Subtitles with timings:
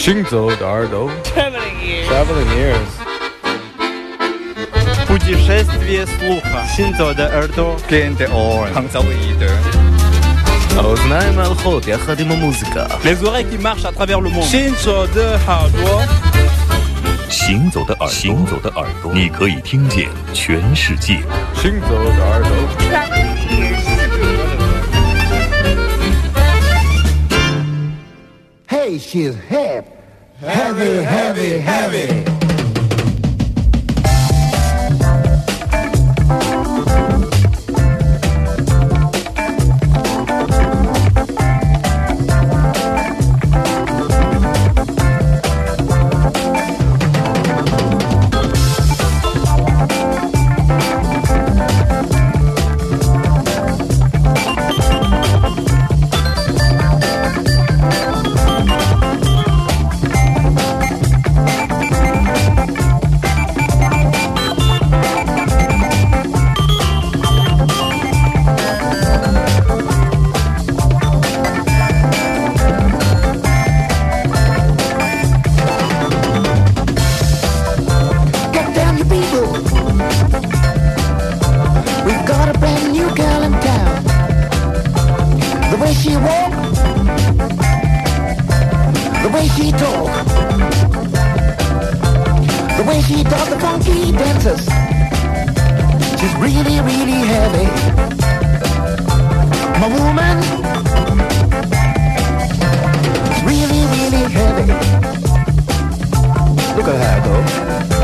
[0.00, 2.08] 行走的耳朵 Traveling ears.
[2.08, 2.92] Traveling ears
[5.06, 6.66] Путешествие слуха.
[6.76, 7.76] Синзо de耳朵.
[7.88, 8.72] Gente oren.
[8.74, 9.50] Hanzaoide.
[10.76, 14.42] האוזניים ההולכות יחד עם המוזיקה Les oreilles qui marchent à travers le monde.
[14.42, 16.02] 行走的耳朵。
[17.30, 21.20] 行走的耳朵，行走的耳朵，你可以听见全世界。
[21.54, 22.50] 行走的耳朵
[28.91, 29.85] Hey, she's hip.
[30.39, 32.25] Heavy, heavy, heavy.
[32.25, 32.50] Get
[106.81, 108.00] कर है तो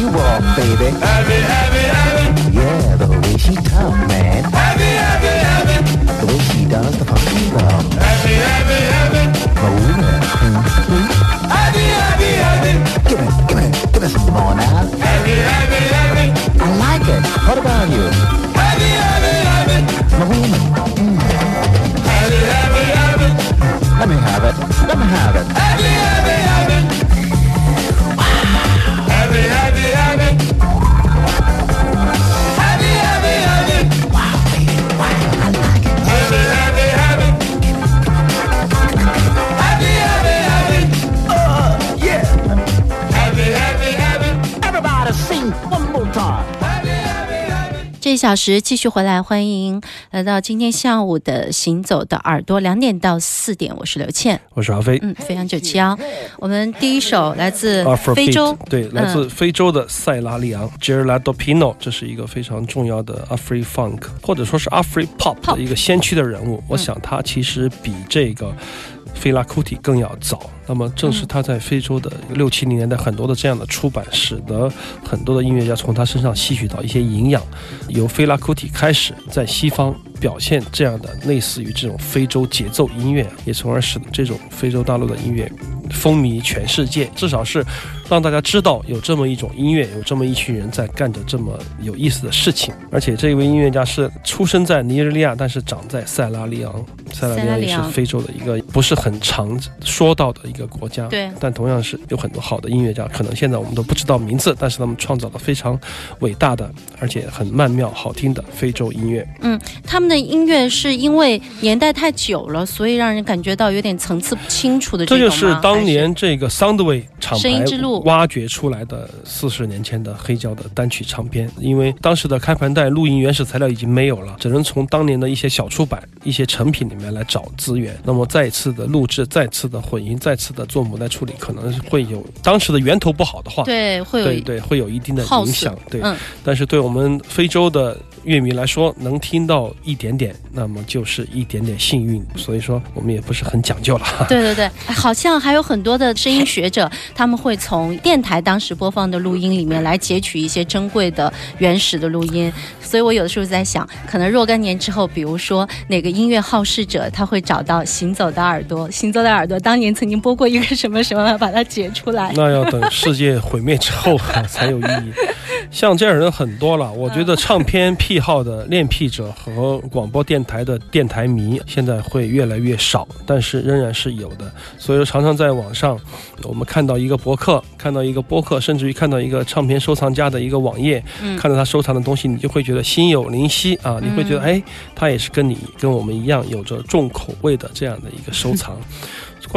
[0.00, 0.90] you walk, baby.
[1.00, 2.52] Happy, happy, happy.
[2.52, 4.44] Yeah, the way she talk, man.
[4.44, 5.78] Happy, happy, happy.
[6.20, 7.92] The way she does the funky bump.
[7.94, 9.24] Happy, happy, happy.
[9.56, 10.56] Oh, yeah, queen,
[10.86, 11.06] queen.
[11.48, 12.72] Happy, happy, happy.
[13.08, 14.84] Give it, give it, give it some more now.
[15.06, 16.26] Happy, happy, happy.
[16.60, 17.22] I like it.
[17.46, 18.45] What about you?
[48.26, 49.80] 小时继续回来，欢迎
[50.10, 54.98] 来到今天下午的行走的耳朵，两点到四点，我是刘倩，我是阿飞。
[55.00, 55.96] 嗯，飞扬九七幺，
[56.38, 57.84] 我们第一首来自
[58.16, 66.60] 非洲，对，来自非洲的塞拉利昂 Gerardo Pino，这是一个非常重要的 Afri Funk 或者说是 Afri Pop 的一个先驱的人物。
[66.66, 68.52] 我想他其实比这个。
[69.16, 74.70] 菲拉库蒂更要早，那么正是他在非洲的六七零年代很多的这样的出版，使得
[75.04, 77.42] 很多的音乐家从他身上吸取到一些营养。
[77.88, 85.50] 由菲拉库蒂开始在西方表现这样的类似于这种非洲节奏音乐，也从而使得这种非洲大陆的音乐
[85.90, 87.10] 风靡全世界。
[87.16, 87.64] 至少是
[88.08, 92.72] 让大家知道有这么一种音乐，有这么一群人在干着这么有意思的事情。
[92.90, 96.84] 而且这一位音乐家是出生在尼日利亚，但是长在塞拉利昂。
[97.12, 105.78] 塞拉利昂也是非洲的一个不是很常说到的一个国家，对，但同样是有很多好的音乐家，可能现在我们都不知道名字，但是他们创造了非常
[106.20, 106.70] 伟大的，
[107.00, 109.26] 而且很曼妙好听的非洲音乐。
[109.40, 127.96] 嗯，他们的音乐是因为年代太久了，所以让人感觉到有点层次不清楚的这种就是当年这个 Soundway 厂声音牌之路挖掘出来的四十年前的黑胶的单曲唱片，因为当时的开盘带录音原始材料已经没有了，只能从当年的一些小出版、一些成品里面来找资源。
[128.04, 135.76] 那么再次的录制、再次的混音、再次的做母带处理，可能会有当时的源头不好的话，对会有对对会有一定的影响。
[135.90, 137.96] 对，嗯但是对我们非洲的
[138.26, 142.20] 乐迷来说，能听到一点点，那么就是一点点幸运。
[142.34, 144.04] 所以说，我们也不是很讲究了。
[144.28, 152.52] 对对对，好像还有很多的声音学者，他们会从电台当时播放的录音里面来截取一些珍贵的原始的录音。
[152.82, 162.32] 所以我有的时候在想，可能若干年之后，比如说哪个音乐好事者，他会找到《行走的耳朵》，《行走的耳朵》当年曾经播过一个什么什么，把它截出来。
[162.34, 164.18] 那要等世界毁灭之后
[164.50, 165.12] 才有意义。
[165.70, 174.50] 像这样人很多了，我觉得唱片癖好的恋癖者和广播电台的电台迷现在会越来越少，但是仍然是有的。
[174.78, 175.98] 所以说，常常在网上，
[176.42, 184.62] 我们看到一个博客，看到一个播客，甚至于看到一个唱片收藏家的一个网页，嗯看到他收藏的东西，你就会觉得心有灵犀啊，你会觉得哎，
[184.94, 188.76] 他也是跟你跟我们一样有着重口味的这样的一个收藏。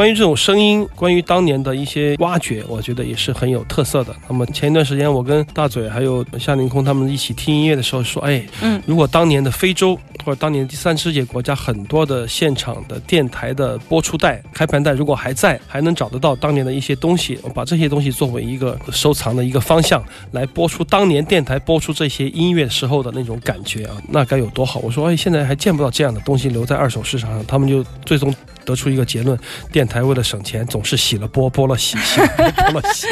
[0.00, 4.16] 关于这种声音，关于当年的一些挖掘，我觉得也是很有特色的。
[4.30, 24.80] 那么前一段时间，我跟大嘴还有夏凌空他们一起听音乐的时候说，哎，嗯，如果当年的非洲或者当年第三世界国家很多的现场的电台的播出带、开盘带，如果还在，还能找得到当年的一些东西，我把这些东西作为一个收藏的一个方向来播出当年电台播出这些音乐时候的那种感觉啊，那该有多好！
[24.80, 28.34] 我说，哎，现在还见不到这样的东西留在二手市场上，他们就最终
[28.70, 29.38] 得出一个结论：
[29.72, 33.06] 电台为了省钱，总是洗了播，播了洗，洗了播，播了洗，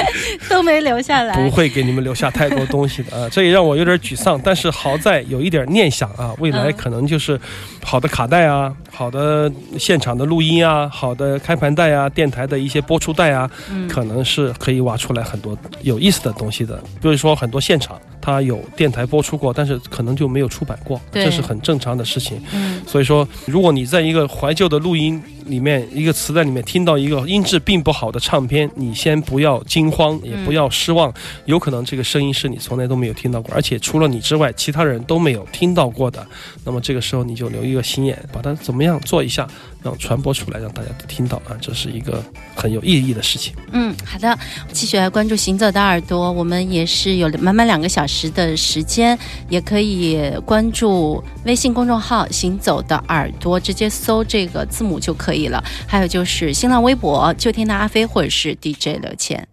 [0.49, 1.35] 都没留下来。
[1.43, 3.29] 不会给你们留下太多东西的啊！
[3.29, 7.39] 这也让我有点沮丧，但是好在有一点念想啊，未来嗯可能就是
[7.83, 16.77] 好的卡带啊，好的现场的录音啊，好的开盘带啊，电台的一些播出带啊，嗯可能是可以挖出来很多有意思的东西的。
[17.01, 22.41] 比如说很多现场它有电台播出过，但是可能就没有出版过，这是很正常的事情。
[22.53, 31.13] 嗯所以说，如果你在一个怀旧的录音里面，一个磁带里面听到一个音质并不好的唱片，你先不要惊慌，也不要失望，
[31.47, 36.27] 有可能这个声音是你从来都没有听到过，而且除了你之外，其他人都没有听到过的。
[36.65, 39.49] 那么这个时候你就留一个心眼，把它怎么样做一下，
[39.83, 42.23] 让传播出来，让大家都听到啊，这是一个
[42.55, 43.55] 很有意义的事情。
[43.73, 44.39] 嗯，好的，
[44.73, 55.63] 继续来关注行走的耳朵，我们也是有满满两个小时的时间，也可以关注微信公众号“行走的耳朵”，直接搜这个字母就可以了。
[55.87, 59.48] 还有就是新浪微博“就听到阿飞”或者是 DJ 刘谦。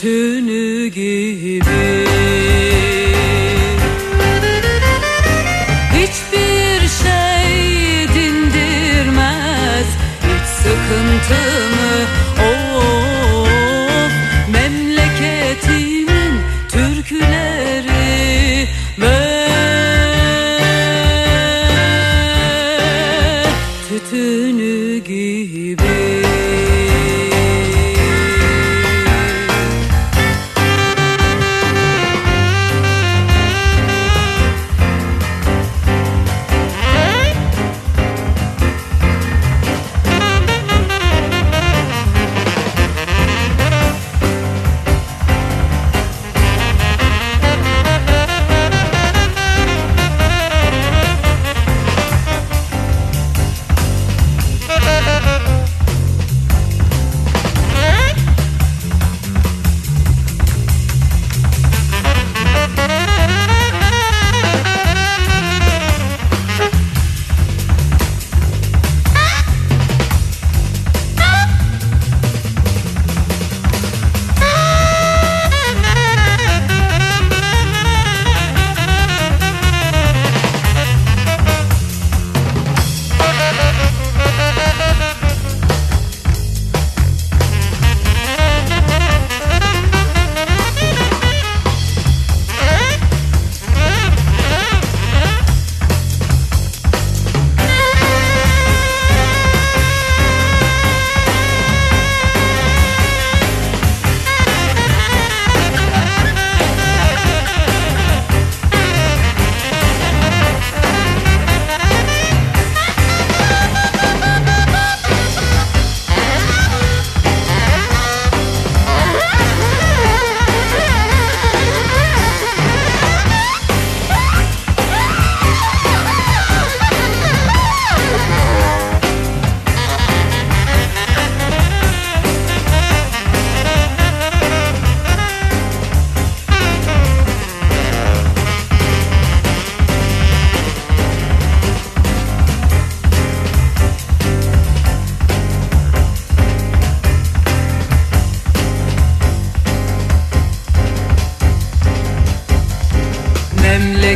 [0.00, 2.06] Tütünü gibi.
[5.92, 9.86] Hiçbir şey dindirmez
[10.22, 12.27] hiç sıkıntımı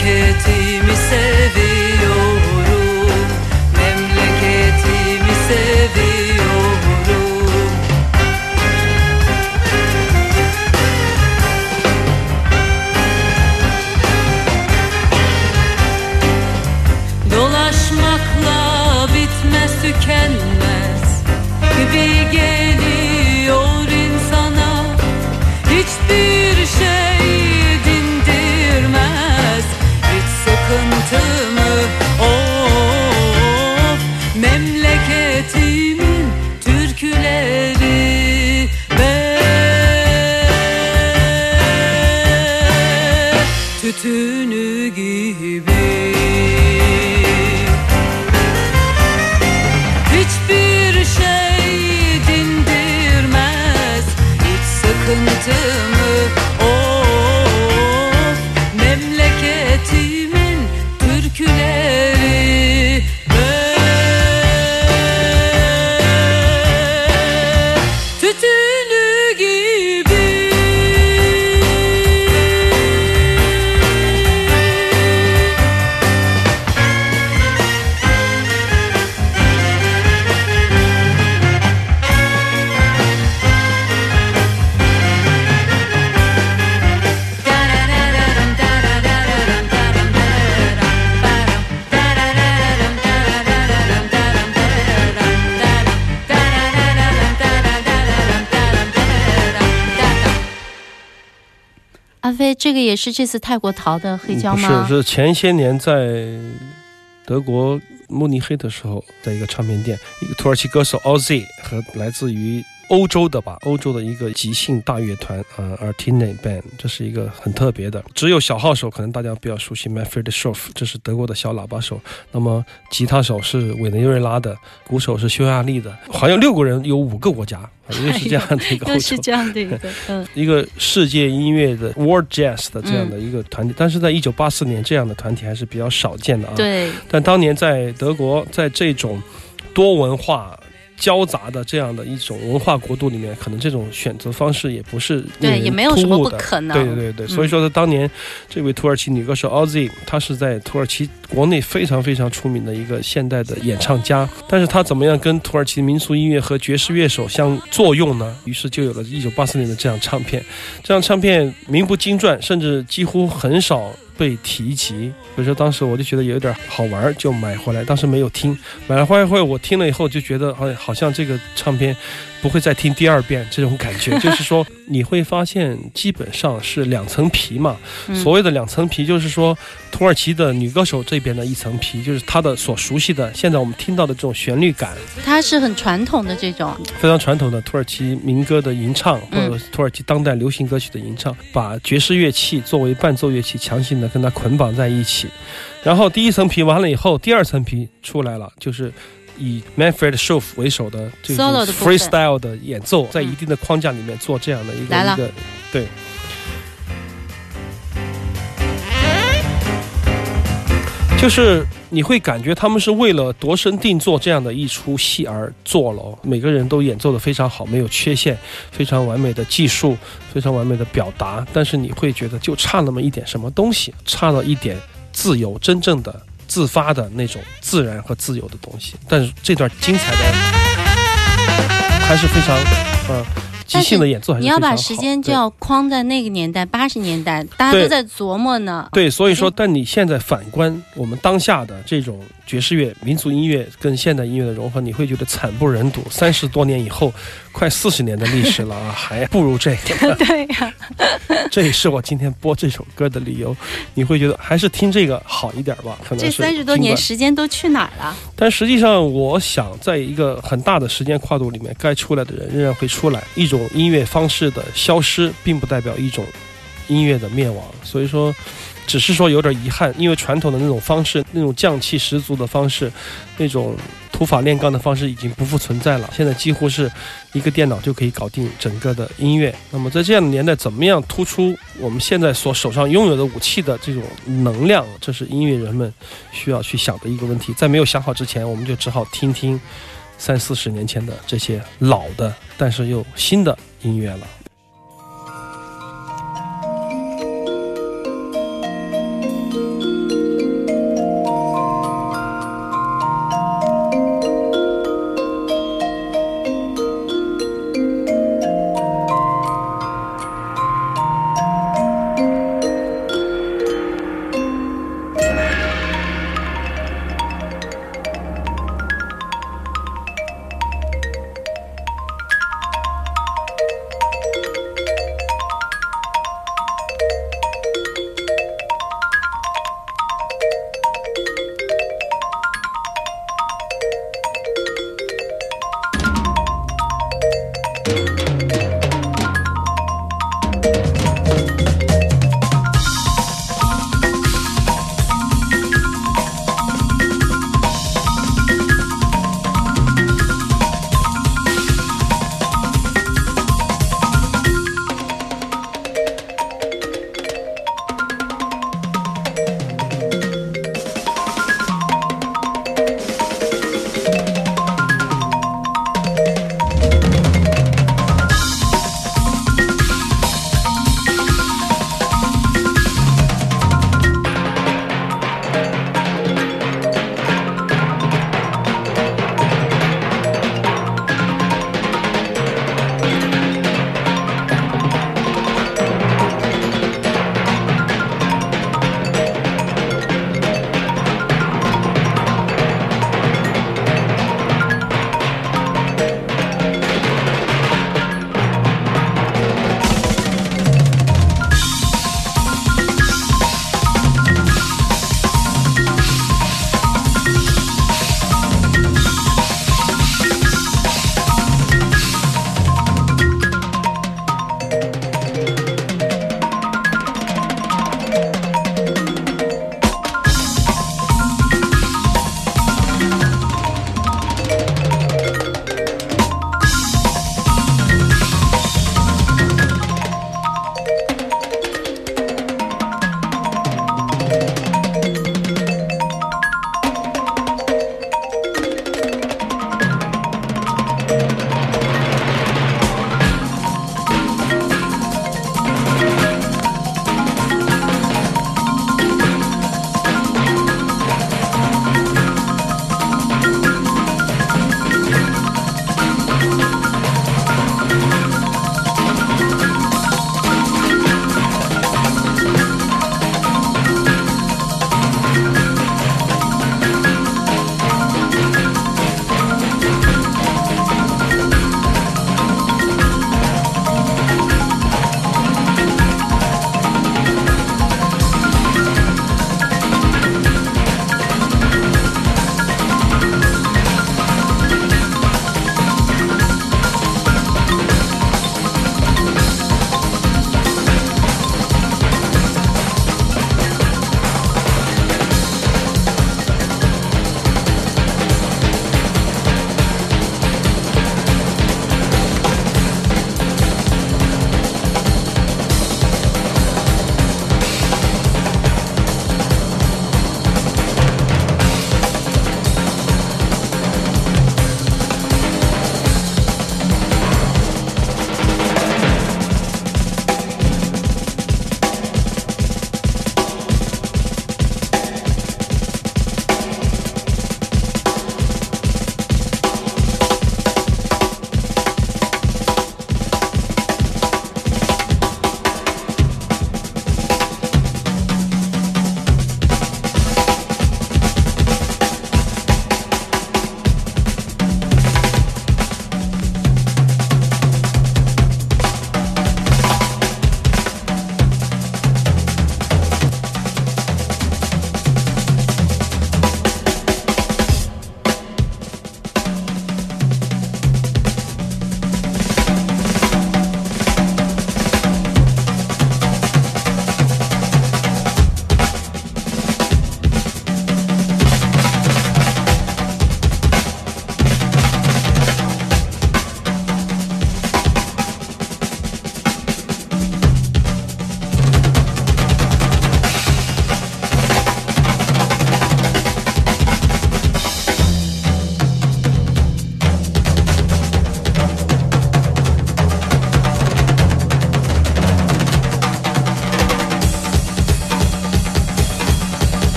[0.00, 0.63] kitty
[102.24, 104.86] 阿飞，这个也是这次泰国淘的黑胶不吗？
[104.88, 106.26] 是，是前些年在
[107.26, 107.78] 德国
[108.08, 112.64] 慕尼黑的时候，在一个唱片店，一个土耳其歌手 Ozzy 和来自于
[112.94, 118.02] 欧欧洲的吧，欧洲的一个即兴大乐团呃 a r t i n a Band，这是一个很特别的。
[118.14, 122.00] 只有小号手可能大家比较熟悉 Manfred Schof，这是德国的小喇叭手。
[122.32, 136.54] 那么吉他手是委内瑞拉的，鼓手是匈牙利的，好像六个人有五个国家，又是这样的一个 是这样的一个， 嗯，一个世界音乐的 World Jazz 的这样的一个团体，但是在一九八四年这样的团体还是比较少见的啊。。
[136.56, 139.22] 对，但当年在德国，在这种
[139.74, 140.58] 多文化
[140.96, 148.10] 交杂的这样的一种文化国度里面，可能这种选择方式也不是令对人也没有什么突兀的不可能对对对对，嗯所以说，当年
[148.48, 154.28] 这位土耳其女歌手 Ozzy，她是在土耳其国内非常非常出名的一个现代的演唱家。
[154.48, 158.36] 但是她怎么样跟土耳其民俗音乐和爵士乐手相作用呢？
[158.44, 160.42] 于是就有了一九八四年的这张唱片。
[160.82, 165.12] 这张唱片名不经传，甚至几乎很少被提及。
[165.34, 167.84] 所以说当时我就觉得有点好玩，就买回来。
[167.84, 171.96] 当时没有听，买了回来后我听了以后就觉得，好好像这个唱片
[172.44, 174.10] 不会再听第二遍这种感觉。
[174.20, 177.74] 就是说你会发现，基本上是两层皮嘛。
[178.06, 179.56] 嗯所谓的两层皮，就是说
[179.90, 184.94] 土耳其的女歌手这边的一层皮，就是她的所熟悉的，现在我们听到的这种旋律感。
[185.24, 195.28] 它是很传统的这种，非常传统的土耳其民歌的吟唱，或嗯者土耳其当代流行歌曲的吟唱，把爵士乐器作为伴奏乐器，强行的跟它捆绑在一起。
[195.82, 198.92] 然后第一层皮完了以后，第二层皮出来了，就是
[199.38, 201.98] 以 Manfred Schof 为首的这种 Solo 的部分。
[201.98, 205.30] freestyle 的演奏，在一定的框架里面做这样的一个一个
[205.72, 205.86] 对。
[211.16, 218.36] 就是你会感觉他们是为了度身定做这样的一出戏而做了哦，每个人都演奏的非常好，没有缺陷，
[218.70, 219.96] 非常完美的技术，
[220.34, 224.76] 非常完美的表达，但是你会觉得就差那么一点什么东西，差了一点
[225.14, 226.14] 自由，真正的
[226.54, 228.94] 自发的那种自然和自由的东西。
[229.08, 230.18] 但是这段精彩的
[232.06, 232.56] 还是非常，
[233.10, 233.24] 嗯，
[233.80, 238.88] 即兴的演奏还是你要把时间就要框在那个年代，八十年代，大家都在琢磨呢。
[238.92, 246.02] 对，所以说，嗯但你现在反观我们当下的这种爵士乐、民族音乐跟现代音乐的融合，你会觉得惨不忍睹。
[246.10, 247.12] 三十多年以后，
[247.52, 250.14] 快四十年的历史了啊， 还不如这个。
[250.24, 250.74] 对呀、
[251.50, 253.56] 这也是我今天播这首歌的理由。
[253.94, 255.96] 你会觉得还是听这个好一点吧？
[256.02, 258.14] 可能这是三十多年时间都去哪儿了？
[258.36, 263.22] 但实际上，我想在一个很大的时间跨度里面，该出来的人仍然会出来。
[263.34, 266.24] 一种音乐方式的消失，并不代表一种
[266.88, 267.64] 音乐的灭亡。
[267.82, 268.34] 所以说，
[268.86, 272.92] 只是说有点遗憾，因为传统的那种方式，那种匠气十足的方式，
[273.38, 273.76] 那种
[274.12, 276.08] 土法炼钢的方式已经不复存在了。
[276.16, 276.90] 现在几乎是
[277.32, 279.52] 一个电脑就可以搞定整个的音乐。
[279.70, 284.86] 那么在这样的年代，怎么样突出我们现在所手上拥有的武器的这种能量？
[285.00, 285.92] 这是音乐人们
[286.30, 287.52] 需要去想的一个问题。
[287.54, 289.60] 在没有想好之前，我们就只好听听
[290.18, 294.26] 三四十年前的这些老的，但是又新的音乐了。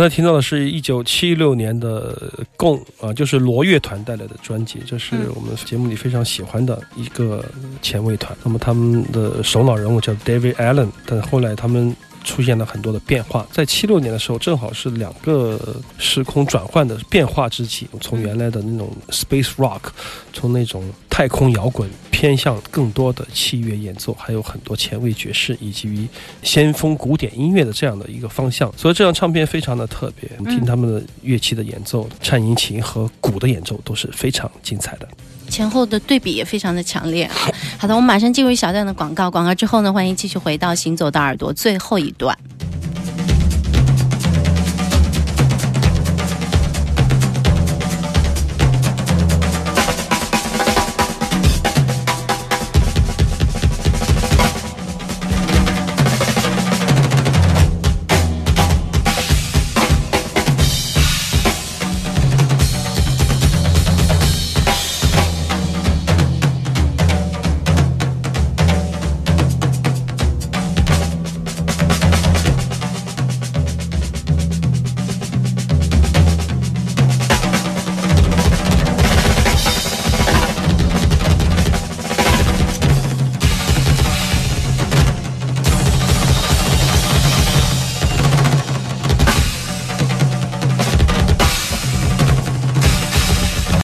[0.00, 7.44] 刚才听到的是一九七六年的共啊，就是罗乐团带来的专辑，这是我们节目里非常喜欢的一个
[7.82, 8.34] 前卫团。
[8.42, 11.94] 那么他们的首脑人物叫 David Allen，但后来他们。
[12.22, 15.58] 出现了很多的变化，在七六年的时候，正好是两个
[15.96, 19.80] 时空转换的变化之际，从原来的那种 space rock，
[20.30, 26.06] 从那种太空摇滚偏向更多的器乐演奏，还有很多前卫爵士以及于
[26.42, 28.72] 先锋古典音乐的这样的一个方向。
[28.76, 35.08] 所以这张唱片非常的特别，听他们的乐器的演奏，颤音琴和鼓的演奏都是非常精彩的。
[35.48, 37.28] 前后的对比也非常的强烈。
[37.76, 42.38] 好的，我们马上进入一小段的广告，广告之后呢，欢迎继续回到《行走的耳朵》最后一段。